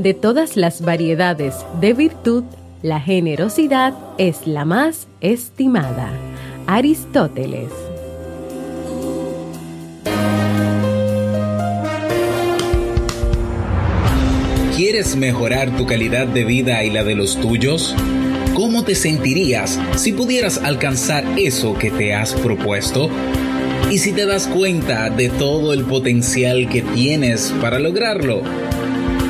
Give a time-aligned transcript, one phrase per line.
[0.00, 2.44] De todas las variedades de virtud,
[2.80, 6.08] la generosidad es la más estimada.
[6.66, 7.68] Aristóteles.
[14.74, 17.94] ¿Quieres mejorar tu calidad de vida y la de los tuyos?
[18.54, 23.10] ¿Cómo te sentirías si pudieras alcanzar eso que te has propuesto?
[23.90, 28.40] ¿Y si te das cuenta de todo el potencial que tienes para lograrlo?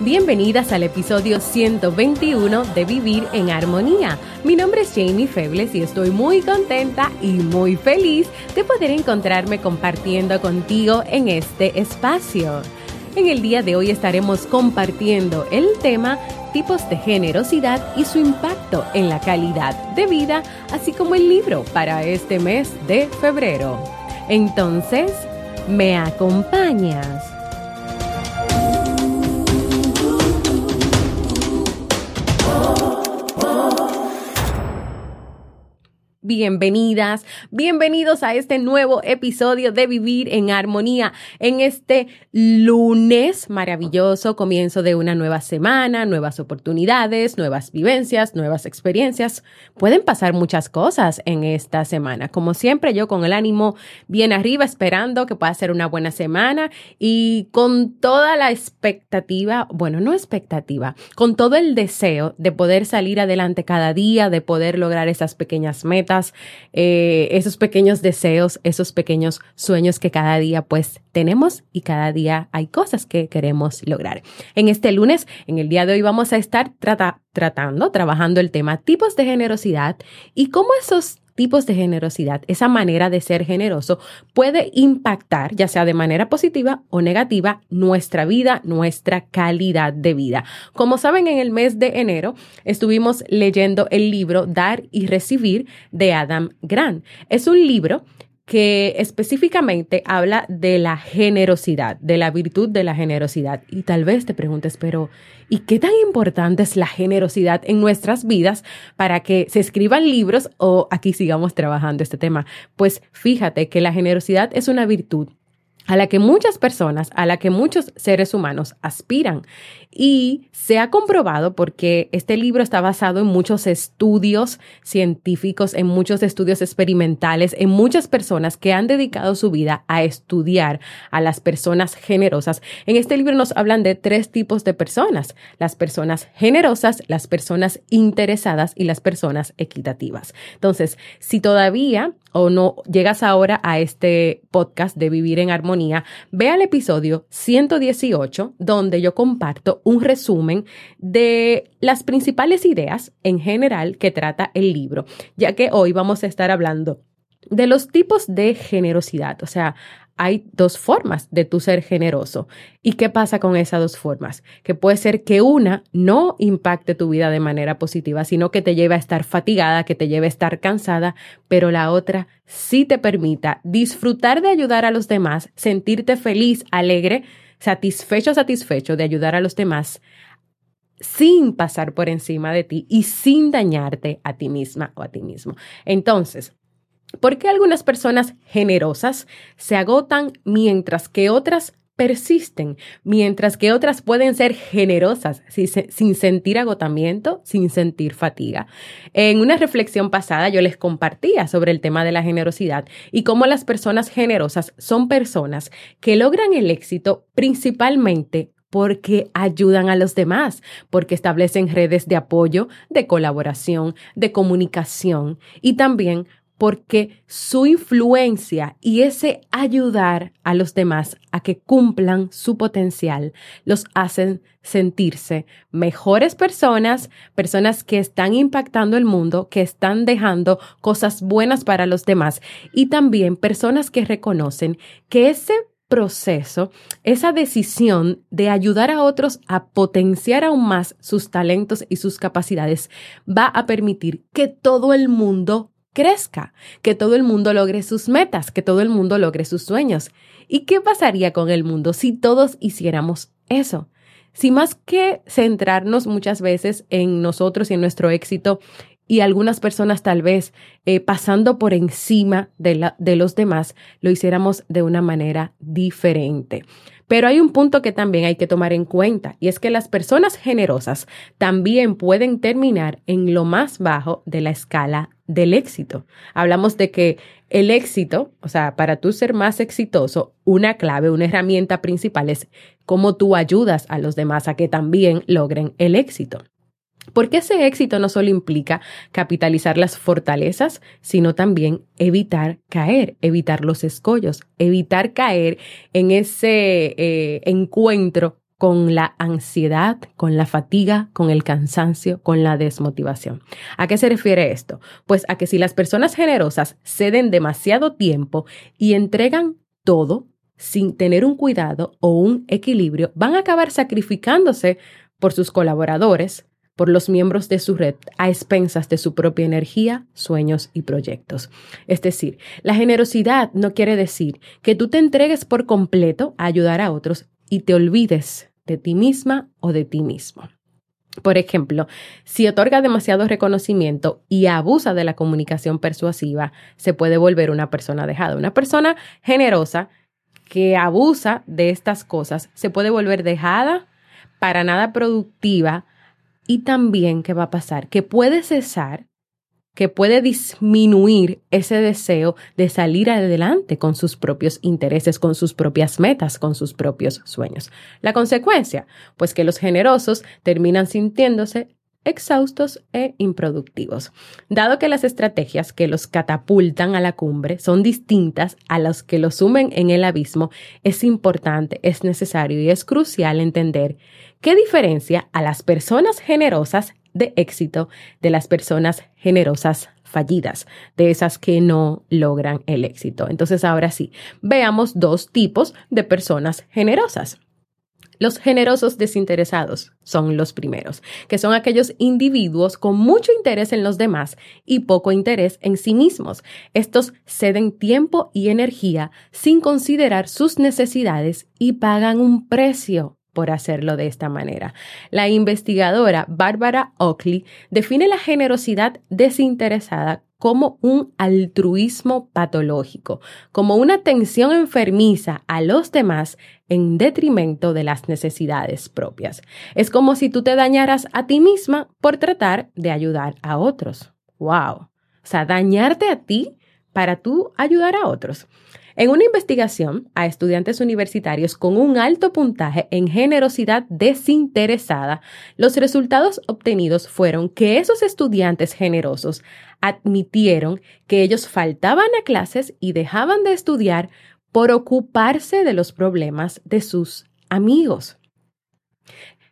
[0.00, 4.16] Bienvenidas al episodio 121 de Vivir en Armonía.
[4.44, 9.60] Mi nombre es Jamie Febles y estoy muy contenta y muy feliz de poder encontrarme
[9.60, 12.62] compartiendo contigo en este espacio.
[13.16, 16.16] En el día de hoy estaremos compartiendo el tema
[16.52, 21.64] tipos de generosidad y su impacto en la calidad de vida, así como el libro
[21.72, 23.82] para este mes de febrero.
[24.28, 25.10] Entonces,
[25.68, 27.37] ¿me acompañas?
[36.28, 44.82] Bienvenidas, bienvenidos a este nuevo episodio de Vivir en Armonía en este lunes maravilloso, comienzo
[44.82, 49.42] de una nueva semana, nuevas oportunidades, nuevas vivencias, nuevas experiencias.
[49.78, 52.28] Pueden pasar muchas cosas en esta semana.
[52.28, 53.74] Como siempre, yo con el ánimo
[54.06, 59.98] bien arriba, esperando que pueda ser una buena semana y con toda la expectativa, bueno,
[60.00, 65.08] no expectativa, con todo el deseo de poder salir adelante cada día, de poder lograr
[65.08, 66.17] esas pequeñas metas
[66.72, 72.48] eh, esos pequeños deseos, esos pequeños sueños que cada día pues tenemos y cada día
[72.52, 74.22] hay cosas que queremos lograr.
[74.54, 78.78] En este lunes, en el día de hoy vamos a estar tratando, trabajando el tema
[78.78, 79.96] tipos de generosidad
[80.34, 84.00] y cómo esos tipos de generosidad, esa manera de ser generoso
[84.34, 90.42] puede impactar, ya sea de manera positiva o negativa, nuestra vida, nuestra calidad de vida.
[90.72, 92.34] Como saben, en el mes de enero
[92.64, 97.04] estuvimos leyendo el libro Dar y Recibir de Adam Grant.
[97.28, 98.02] Es un libro
[98.48, 103.62] que específicamente habla de la generosidad, de la virtud de la generosidad.
[103.68, 105.10] Y tal vez te preguntes, pero
[105.50, 108.64] ¿y qué tan importante es la generosidad en nuestras vidas
[108.96, 112.46] para que se escriban libros o aquí sigamos trabajando este tema?
[112.74, 115.28] Pues fíjate que la generosidad es una virtud
[115.86, 119.42] a la que muchas personas, a la que muchos seres humanos aspiran.
[119.90, 126.22] Y se ha comprobado porque este libro está basado en muchos estudios científicos, en muchos
[126.22, 131.94] estudios experimentales, en muchas personas que han dedicado su vida a estudiar a las personas
[131.94, 132.62] generosas.
[132.86, 137.80] En este libro nos hablan de tres tipos de personas, las personas generosas, las personas
[137.88, 140.34] interesadas y las personas equitativas.
[140.54, 146.48] Entonces, si todavía o no llegas ahora a este podcast de Vivir en Armonía, ve
[146.48, 150.64] al episodio 118 donde yo comparto un resumen
[150.98, 155.04] de las principales ideas en general que trata el libro,
[155.36, 157.00] ya que hoy vamos a estar hablando
[157.50, 159.74] de los tipos de generosidad, o sea,
[160.18, 162.48] hay dos formas de tu ser generoso.
[162.82, 164.42] ¿Y qué pasa con esas dos formas?
[164.62, 168.74] Que puede ser que una no impacte tu vida de manera positiva, sino que te
[168.74, 171.14] lleve a estar fatigada, que te lleve a estar cansada,
[171.46, 177.22] pero la otra sí te permita disfrutar de ayudar a los demás, sentirte feliz, alegre,
[177.60, 180.00] satisfecho, satisfecho de ayudar a los demás
[181.00, 185.22] sin pasar por encima de ti y sin dañarte a ti misma o a ti
[185.22, 185.54] mismo.
[185.84, 186.57] Entonces,
[187.20, 189.26] ¿Por qué algunas personas generosas
[189.56, 197.40] se agotan mientras que otras persisten, mientras que otras pueden ser generosas sin sentir agotamiento,
[197.42, 198.68] sin sentir fatiga.
[199.14, 203.46] En una reflexión pasada yo les compartía sobre el tema de la generosidad y cómo
[203.46, 210.62] las personas generosas son personas que logran el éxito principalmente porque ayudan a los demás,
[210.90, 216.28] porque establecen redes de apoyo, de colaboración, de comunicación y también
[216.58, 223.32] porque su influencia y ese ayudar a los demás a que cumplan su potencial
[223.64, 231.22] los hacen sentirse mejores personas, personas que están impactando el mundo, que están dejando cosas
[231.22, 232.42] buenas para los demás.
[232.72, 234.78] Y también personas que reconocen
[235.08, 235.54] que ese
[235.88, 236.70] proceso,
[237.02, 242.90] esa decisión de ayudar a otros a potenciar aún más sus talentos y sus capacidades
[243.26, 248.52] va a permitir que todo el mundo crezca, que todo el mundo logre sus metas,
[248.52, 250.12] que todo el mundo logre sus sueños.
[250.46, 253.88] ¿Y qué pasaría con el mundo si todos hiciéramos eso?
[254.32, 258.60] Si más que centrarnos muchas veces en nosotros y en nuestro éxito
[259.08, 260.54] y algunas personas tal vez
[260.86, 266.62] eh, pasando por encima de, la, de los demás, lo hiciéramos de una manera diferente.
[267.08, 269.88] Pero hay un punto que también hay que tomar en cuenta y es que las
[269.88, 271.08] personas generosas
[271.38, 276.04] también pueden terminar en lo más bajo de la escala del éxito.
[276.34, 277.18] Hablamos de que
[277.48, 282.46] el éxito, o sea, para tú ser más exitoso, una clave, una herramienta principal es
[282.84, 286.44] cómo tú ayudas a los demás a que también logren el éxito.
[287.12, 288.80] Porque ese éxito no solo implica
[289.12, 295.58] capitalizar las fortalezas, sino también evitar caer, evitar los escollos, evitar caer
[295.92, 302.56] en ese eh, encuentro con la ansiedad, con la fatiga, con el cansancio, con la
[302.56, 303.42] desmotivación.
[303.76, 304.80] ¿A qué se refiere esto?
[305.06, 308.46] Pues a que si las personas generosas ceden demasiado tiempo
[308.76, 310.26] y entregan todo
[310.56, 314.78] sin tener un cuidado o un equilibrio, van a acabar sacrificándose
[315.20, 316.46] por sus colaboradores,
[316.78, 321.50] por los miembros de su red a expensas de su propia energía, sueños y proyectos.
[321.88, 326.80] Es decir, la generosidad no quiere decir que tú te entregues por completo a ayudar
[326.80, 330.48] a otros y te olvides de ti misma o de ti mismo.
[331.20, 331.88] Por ejemplo,
[332.22, 338.06] si otorga demasiado reconocimiento y abusa de la comunicación persuasiva, se puede volver una persona
[338.06, 338.36] dejada.
[338.36, 339.88] Una persona generosa
[340.48, 343.88] que abusa de estas cosas se puede volver dejada,
[344.38, 345.84] para nada productiva,
[346.48, 347.88] y también, ¿qué va a pasar?
[347.88, 349.06] Que puede cesar,
[349.74, 356.00] que puede disminuir ese deseo de salir adelante con sus propios intereses, con sus propias
[356.00, 357.70] metas, con sus propios sueños.
[358.00, 361.68] La consecuencia, pues que los generosos terminan sintiéndose
[362.08, 364.12] exhaustos e improductivos.
[364.48, 369.18] Dado que las estrategias que los catapultan a la cumbre son distintas a las que
[369.18, 370.50] los sumen en el abismo,
[370.84, 373.96] es importante, es necesario y es crucial entender
[374.40, 377.88] qué diferencia a las personas generosas de éxito
[378.22, 380.66] de las personas generosas fallidas,
[380.96, 383.28] de esas que no logran el éxito.
[383.28, 387.40] Entonces, ahora sí, veamos dos tipos de personas generosas.
[388.18, 393.98] Los generosos desinteresados son los primeros, que son aquellos individuos con mucho interés en los
[393.98, 396.42] demás y poco interés en sí mismos.
[396.74, 403.96] Estos ceden tiempo y energía sin considerar sus necesidades y pagan un precio por hacerlo
[403.96, 404.74] de esta manera.
[405.10, 413.20] La investigadora Barbara Oakley define la generosidad desinteresada como un altruismo patológico,
[413.52, 416.38] como una atención enfermiza a los demás
[416.68, 419.42] en detrimento de las necesidades propias.
[419.74, 424.12] Es como si tú te dañaras a ti misma por tratar de ayudar a otros.
[424.38, 424.74] ¡Wow!
[424.74, 424.90] O
[425.24, 426.56] sea, dañarte a ti
[426.92, 428.46] para tú ayudar a otros.
[428.98, 435.20] En una investigación a estudiantes universitarios con un alto puntaje en generosidad desinteresada,
[435.56, 439.44] los resultados obtenidos fueron que esos estudiantes generosos
[439.80, 444.10] admitieron que ellos faltaban a clases y dejaban de estudiar
[444.52, 448.18] por ocuparse de los problemas de sus amigos.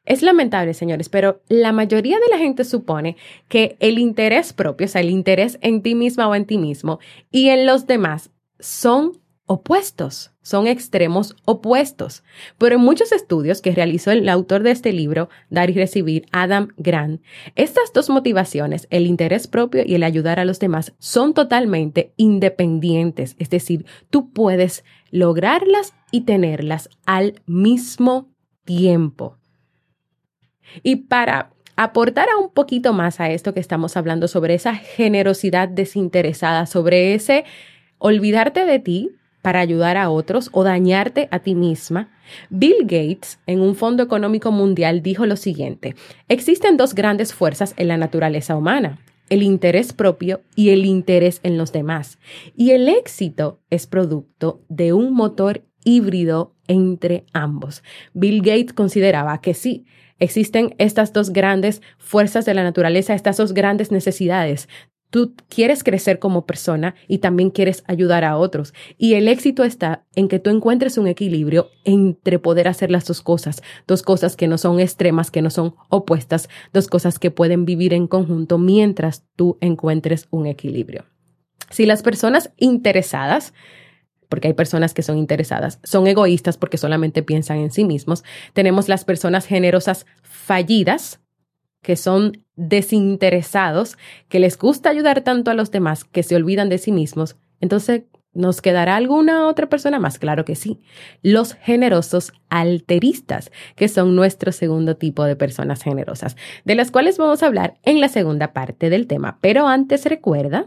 [0.04, 3.16] Es lamentable, señores, pero la mayoría de la gente supone
[3.49, 7.00] que el interés propio, o sea, el interés en ti misma o en ti mismo
[7.33, 8.30] y en los demás
[8.61, 12.24] son opuestos, son extremos opuestos.
[12.58, 16.68] Pero en muchos estudios que realizó el autor de este libro, Dar y Recibir, Adam
[16.76, 17.22] Grant,
[17.54, 23.36] estas dos motivaciones, el interés propio y el ayudar a los demás, son totalmente independientes.
[23.38, 28.28] Es decir, tú puedes lograrlas y tenerlas al mismo
[28.64, 29.38] tiempo.
[30.82, 36.66] Y para aportar un poquito más a esto que estamos hablando sobre esa generosidad desinteresada,
[36.66, 37.44] sobre ese
[37.98, 39.10] olvidarte de ti,
[39.46, 42.08] para ayudar a otros o dañarte a ti misma,
[42.50, 45.94] Bill Gates, en un Fondo Económico Mundial, dijo lo siguiente,
[46.26, 48.98] existen dos grandes fuerzas en la naturaleza humana,
[49.30, 52.18] el interés propio y el interés en los demás.
[52.56, 57.84] Y el éxito es producto de un motor híbrido entre ambos.
[58.14, 59.86] Bill Gates consideraba que sí,
[60.18, 64.68] existen estas dos grandes fuerzas de la naturaleza, estas dos grandes necesidades.
[65.10, 68.75] Tú quieres crecer como persona y también quieres ayudar a otros.
[68.98, 73.22] Y el éxito está en que tú encuentres un equilibrio entre poder hacer las dos
[73.22, 77.64] cosas, dos cosas que no son extremas, que no son opuestas, dos cosas que pueden
[77.64, 81.04] vivir en conjunto mientras tú encuentres un equilibrio.
[81.70, 83.52] Si las personas interesadas
[84.28, 88.25] porque hay personas que son interesadas, son egoístas porque solamente piensan en sí mismos.
[88.52, 91.20] Tenemos las personas generosas fallidas,
[91.86, 93.96] que son desinteresados,
[94.28, 97.36] que les gusta ayudar tanto a los demás que se olvidan de sí mismos.
[97.60, 98.02] Entonces,
[98.32, 100.18] ¿nos quedará alguna otra persona más?
[100.18, 100.80] Claro que sí.
[101.22, 107.44] Los generosos alteristas, que son nuestro segundo tipo de personas generosas, de las cuales vamos
[107.44, 109.38] a hablar en la segunda parte del tema.
[109.40, 110.66] Pero antes recuerda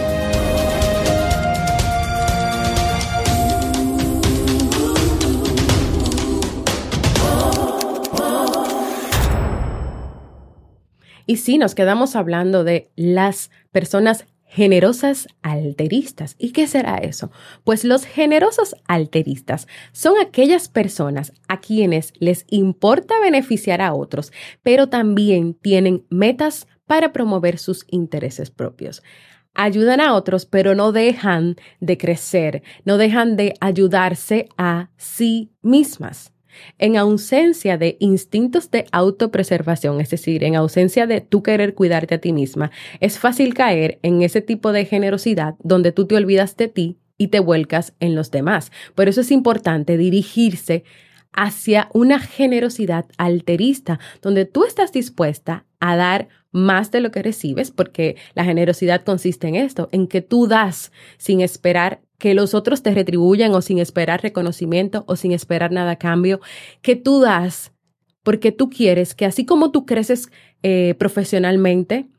[11.31, 16.35] Y sí, nos quedamos hablando de las personas generosas alteristas.
[16.37, 17.31] ¿Y qué será eso?
[17.63, 24.89] Pues los generosos alteristas son aquellas personas a quienes les importa beneficiar a otros, pero
[24.89, 29.01] también tienen metas para promover sus intereses propios.
[29.53, 36.33] Ayudan a otros, pero no dejan de crecer, no dejan de ayudarse a sí mismas.
[36.77, 42.17] En ausencia de instintos de autopreservación, es decir, en ausencia de tú querer cuidarte a
[42.19, 46.67] ti misma, es fácil caer en ese tipo de generosidad donde tú te olvidas de
[46.67, 48.71] ti y te vuelcas en los demás.
[48.95, 50.83] Por eso es importante dirigirse
[51.33, 57.71] hacia una generosidad alterista, donde tú estás dispuesta a dar más de lo que recibes,
[57.71, 62.83] porque la generosidad consiste en esto, en que tú das sin esperar que los otros
[62.83, 66.39] te retribuyan o sin esperar reconocimiento o sin esperar nada a cambio,
[66.83, 67.71] que tú das
[68.21, 70.29] porque tú quieres que así como tú creces
[70.61, 72.09] eh, profesionalmente,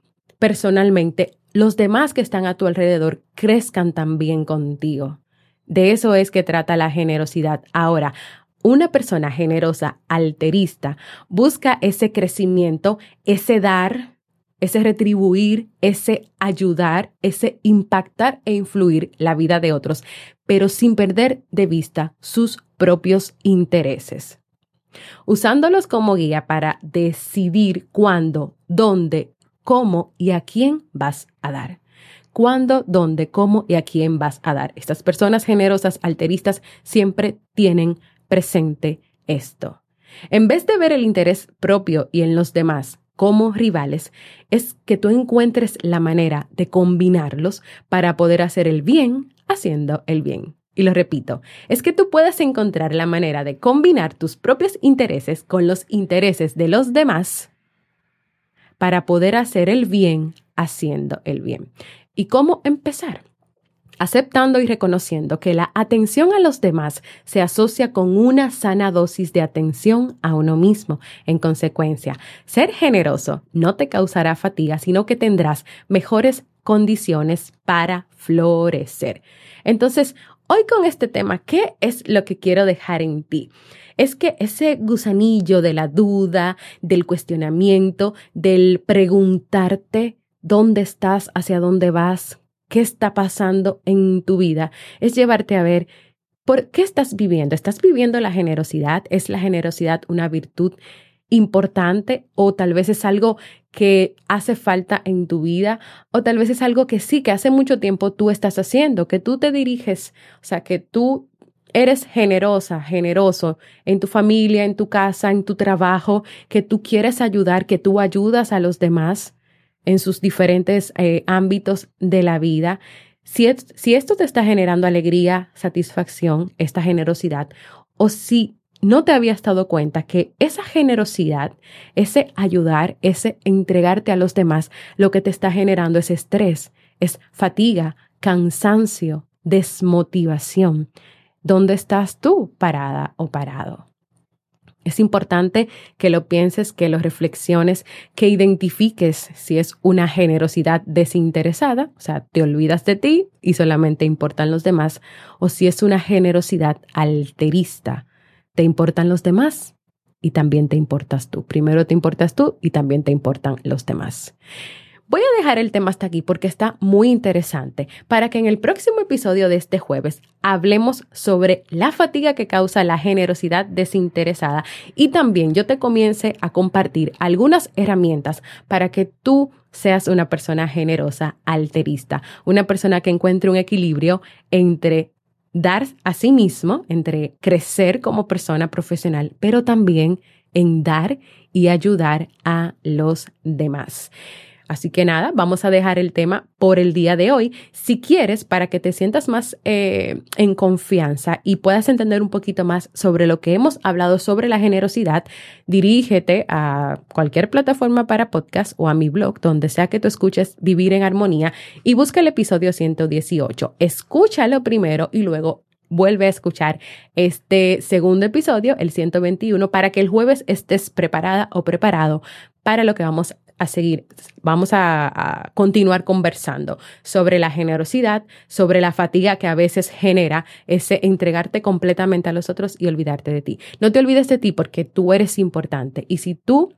[0.41, 5.21] personalmente, los demás que están a tu alrededor crezcan también contigo.
[5.67, 7.63] De eso es que trata la generosidad.
[7.73, 8.13] Ahora,
[8.65, 10.97] una persona generosa, alterista,
[11.29, 14.12] busca ese crecimiento, ese dar,
[14.63, 20.05] ese retribuir, ese ayudar, ese impactar e influir la vida de otros,
[20.47, 24.39] pero sin perder de vista sus propios intereses.
[25.27, 31.81] Usándolos como guía para decidir cuándo, dónde, cómo y a quién vas a dar.
[32.33, 34.73] Cuándo, dónde, cómo y a quién vas a dar.
[34.77, 39.83] Estas personas generosas, alteristas, siempre tienen presente esto.
[40.31, 44.13] En vez de ver el interés propio y en los demás, como rivales
[44.51, 50.23] es que tú encuentres la manera de combinarlos para poder hacer el bien haciendo el
[50.23, 50.55] bien.
[50.75, 55.45] Y lo repito, es que tú puedes encontrar la manera de combinar tus propios intereses
[55.45, 57.51] con los intereses de los demás
[58.79, 61.71] para poder hacer el bien haciendo el bien.
[62.15, 63.23] ¿Y cómo empezar?
[63.99, 69.33] Aceptando y reconociendo que la atención a los demás se asocia con una sana dosis
[69.33, 71.01] de atención a uno mismo.
[71.27, 79.23] En consecuencia, ser generoso no te causará fatiga, sino que tendrás mejores condiciones para florecer.
[79.65, 80.15] Entonces,
[80.47, 83.51] hoy con este tema, ¿qué es lo que quiero dejar en ti?
[83.97, 91.91] Es que ese gusanillo de la duda, del cuestionamiento, del preguntarte dónde estás, hacia dónde
[91.91, 92.42] vas,
[92.73, 95.89] qué está pasando en tu vida, es llevarte a ver
[96.47, 97.55] por qué estás viviendo.
[97.55, 99.05] ¿Estás viviendo la generosidad?
[99.11, 100.73] ¿Es la generosidad una virtud
[101.29, 103.37] importante o tal vez es algo
[103.73, 105.81] que hace falta en tu vida
[106.13, 109.19] o tal vez es algo que sí, que hace mucho tiempo tú estás haciendo, que
[109.19, 111.29] tú te diriges, o sea, que tú
[111.75, 117.21] eres generosa, generoso en tu familia, en tu casa, en tu trabajo, que tú quieres
[117.21, 119.35] ayudar, que tú ayudas a los demás
[119.85, 122.81] en sus diferentes eh, ámbitos de la vida.
[123.25, 127.49] Si, si esto te está generando alegría, satisfacción, esta generosidad,
[127.97, 131.53] o si no te habías dado cuenta que esa generosidad,
[131.95, 137.21] ese ayudar, ese entregarte a los demás, lo que te está generando es estrés, es
[137.31, 140.91] fatiga, cansancio, desmotivación.
[141.43, 143.92] ¿Dónde estás tú parada o parado?
[144.85, 151.91] Es importante que lo pienses, que lo reflexiones, que identifiques si es una generosidad desinteresada,
[151.97, 155.01] o sea, te olvidas de ti y solamente importan los demás,
[155.39, 158.07] o si es una generosidad alterista,
[158.55, 159.77] te importan los demás
[160.21, 161.45] y también te importas tú.
[161.45, 164.37] Primero te importas tú y también te importan los demás.
[165.13, 168.59] Voy a dejar el tema hasta aquí porque está muy interesante para que en el
[168.59, 174.65] próximo episodio de este jueves hablemos sobre la fatiga que causa la generosidad desinteresada
[174.95, 180.67] y también yo te comience a compartir algunas herramientas para que tú seas una persona
[180.67, 185.13] generosa, alterista, una persona que encuentre un equilibrio entre
[185.53, 190.21] dar a sí mismo, entre crecer como persona profesional, pero también
[190.55, 191.19] en dar
[191.53, 194.11] y ayudar a los demás.
[194.73, 197.53] Así que nada, vamos a dejar el tema por el día de hoy.
[197.73, 202.65] Si quieres, para que te sientas más eh, en confianza y puedas entender un poquito
[202.65, 205.25] más sobre lo que hemos hablado sobre la generosidad,
[205.67, 210.57] dirígete a cualquier plataforma para podcast o a mi blog, donde sea que tú escuches
[210.59, 211.53] Vivir en Armonía
[211.85, 213.75] y busca el episodio 118.
[213.79, 216.81] Escúchalo primero y luego vuelve a escuchar
[217.15, 222.23] este segundo episodio, el 121, para que el jueves estés preparada o preparado
[222.63, 224.07] para lo que vamos a seguir,
[224.43, 231.01] vamos a, continuar conversando sobre la generosidad, sobre la fatiga que a veces genera ese
[231.03, 233.59] entregarte completamente a los otros y olvidarte de ti.
[233.81, 236.75] No te olvides de ti porque tú eres importante y si tú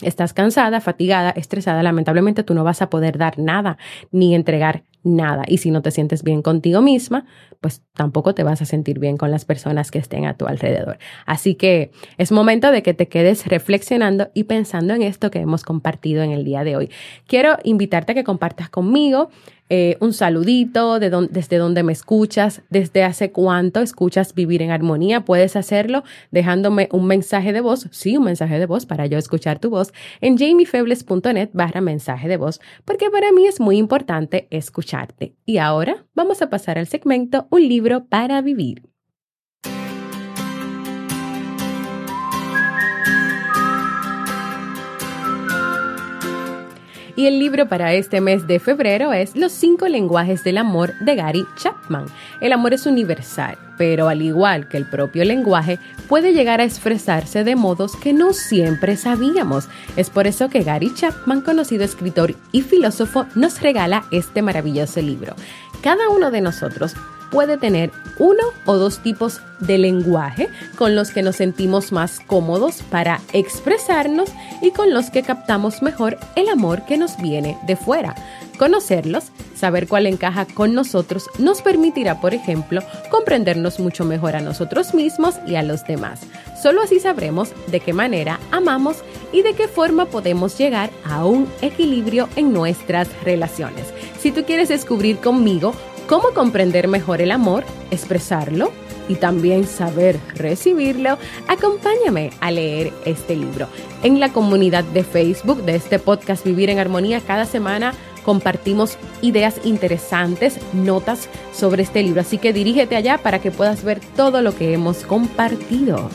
[0.00, 3.78] estás cansada, fatigada, estresada, lamentablemente tú no vas a poder dar nada
[4.10, 5.44] ni entregar nada.
[5.46, 7.26] Y si no te sientes bien contigo misma,
[7.60, 10.98] pues tampoco te vas a sentir bien con las personas que estén a tu alrededor.
[11.26, 15.62] Así que es momento de que te quedes reflexionando y pensando en esto que hemos
[15.64, 16.90] compartido en el día de hoy.
[17.26, 19.30] Quiero invitarte a que compartas conmigo
[19.74, 25.24] eh, un saludito, de desde donde me escuchas, desde hace cuánto escuchas Vivir en Armonía.
[25.24, 29.60] Puedes hacerlo dejándome un mensaje de voz, sí, un mensaje de voz para yo escuchar
[29.60, 35.36] tu voz en jamiefebles.net barra mensaje de voz, porque para mí es muy importante escucharte.
[35.46, 38.91] Y ahora vamos a pasar al segmento Un libro para vivir.
[47.14, 51.14] Y el libro para este mes de febrero es Los cinco lenguajes del amor de
[51.14, 52.06] Gary Chapman.
[52.40, 57.44] El amor es universal, pero al igual que el propio lenguaje, puede llegar a expresarse
[57.44, 59.68] de modos que no siempre sabíamos.
[59.96, 65.36] Es por eso que Gary Chapman, conocido escritor y filósofo, nos regala este maravilloso libro.
[65.82, 66.94] Cada uno de nosotros
[67.32, 72.82] puede tener uno o dos tipos de lenguaje con los que nos sentimos más cómodos
[72.82, 78.14] para expresarnos y con los que captamos mejor el amor que nos viene de fuera.
[78.58, 84.92] Conocerlos, saber cuál encaja con nosotros, nos permitirá, por ejemplo, comprendernos mucho mejor a nosotros
[84.94, 86.20] mismos y a los demás.
[86.62, 88.98] Solo así sabremos de qué manera amamos
[89.32, 93.86] y de qué forma podemos llegar a un equilibrio en nuestras relaciones.
[94.20, 95.74] Si tú quieres descubrir conmigo
[96.08, 98.72] cómo comprender mejor el amor, expresarlo
[99.08, 103.68] y también saber recibirlo, acompáñame a leer este libro.
[104.02, 109.60] En la comunidad de Facebook de este podcast Vivir en Armonía, cada semana compartimos ideas
[109.64, 112.20] interesantes, notas sobre este libro.
[112.20, 116.08] Así que dirígete allá para que puedas ver todo lo que hemos compartido.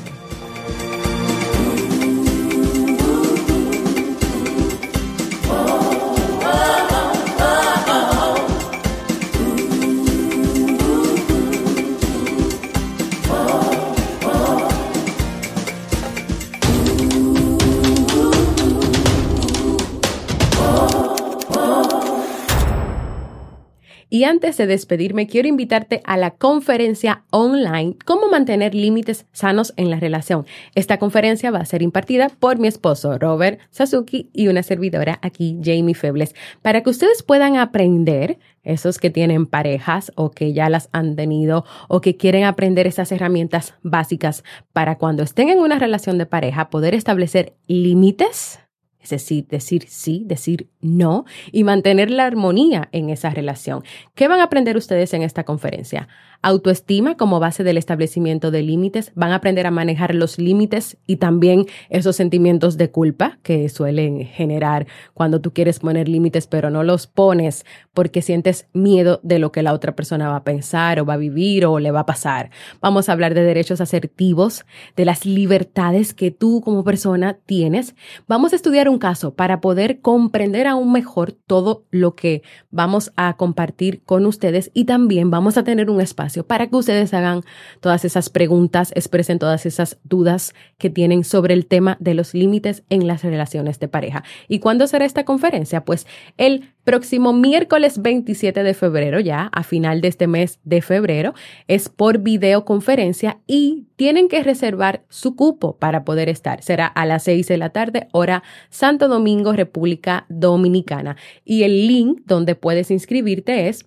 [24.17, 29.91] Y antes de despedirme, quiero invitarte a la conferencia online Cómo mantener límites sanos en
[29.91, 30.47] la relación.
[30.73, 35.59] Esta conferencia va a ser impartida por mi esposo Robert Sasuki y una servidora aquí,
[35.63, 40.89] Jamie Febles, para que ustedes puedan aprender, esos que tienen parejas o que ya las
[40.93, 46.17] han tenido o que quieren aprender esas herramientas básicas para cuando estén en una relación
[46.17, 48.61] de pareja, poder establecer límites
[49.09, 53.83] decir sí, decir no y mantener la armonía en esa relación.
[54.15, 56.07] ¿Qué van a aprender ustedes en esta conferencia?
[56.41, 61.17] Autoestima como base del establecimiento de límites, van a aprender a manejar los límites y
[61.17, 66.83] también esos sentimientos de culpa que suelen generar cuando tú quieres poner límites pero no
[66.83, 71.05] los pones porque sientes miedo de lo que la otra persona va a pensar o
[71.05, 72.51] va a vivir o le va a pasar.
[72.81, 77.95] Vamos a hablar de derechos asertivos, de las libertades que tú como persona tienes.
[78.27, 83.35] Vamos a estudiar un caso para poder comprender aún mejor todo lo que vamos a
[83.37, 86.01] compartir con ustedes y también vamos a tener un
[86.47, 87.41] para que ustedes hagan
[87.79, 92.83] todas esas preguntas, expresen todas esas dudas que tienen sobre el tema de los límites
[92.89, 94.23] en las relaciones de pareja.
[94.47, 95.85] ¿Y cuándo será esta conferencia?
[95.85, 101.33] Pues el próximo miércoles 27 de febrero, ya a final de este mes de febrero,
[101.67, 106.63] es por videoconferencia y tienen que reservar su cupo para poder estar.
[106.63, 111.17] Será a las 6 de la tarde, hora Santo Domingo, República Dominicana.
[111.43, 113.85] Y el link donde puedes inscribirte es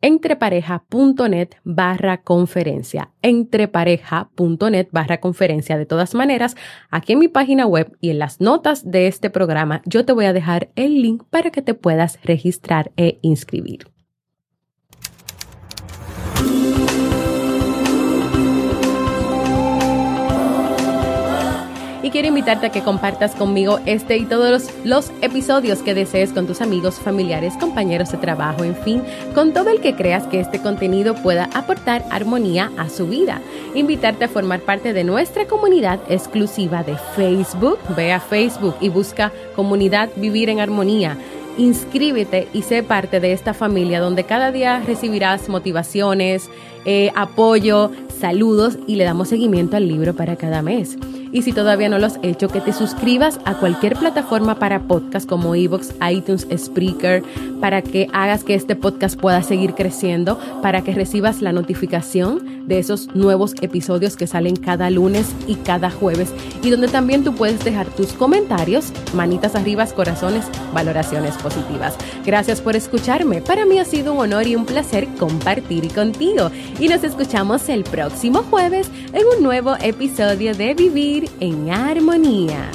[0.00, 3.10] entrepareja.net barra conferencia.
[3.22, 5.78] Entrepareja.net barra conferencia.
[5.78, 6.56] De todas maneras,
[6.90, 10.26] aquí en mi página web y en las notas de este programa, yo te voy
[10.26, 13.95] a dejar el link para que te puedas registrar e inscribir.
[22.06, 26.46] Y quiero invitarte a que compartas conmigo este y todos los, episodios que desees con
[26.46, 29.02] tus amigos, familiares, compañeros de trabajo, en fin,
[29.34, 33.40] con todo el que creas que este contenido pueda aportar armonía a su vida.
[33.74, 37.78] Invitarte a formar parte de nuestra comunidad exclusiva de Facebook.
[37.96, 41.18] Ve a Facebook y busca Comunidad Vivir en Armonía
[41.58, 46.50] inscríbete y sé parte de esta familia donde cada día recibirás motivaciones,
[46.84, 47.90] eh, apoyo,
[48.20, 50.98] saludos y le damos seguimiento al libro para cada mes.
[51.36, 55.28] Y si todavía no lo has hecho, que te suscribas a cualquier plataforma para podcast
[55.28, 57.22] como Evox, iTunes, Spreaker,
[57.60, 62.78] para que hagas que este podcast pueda seguir creciendo, para que recibas la notificación de
[62.78, 67.64] esos nuevos episodios que salen cada lunes y cada jueves y donde también tú puedes
[67.64, 71.96] dejar tus comentarios, manitas arriba, corazones, valoraciones positivas.
[72.24, 73.40] Gracias por escucharme.
[73.40, 76.50] Para mí ha sido un honor y un placer compartir contigo
[76.80, 82.70] y nos escuchamos el próximo jueves en un nuevo episodio de Vivir en Armonía.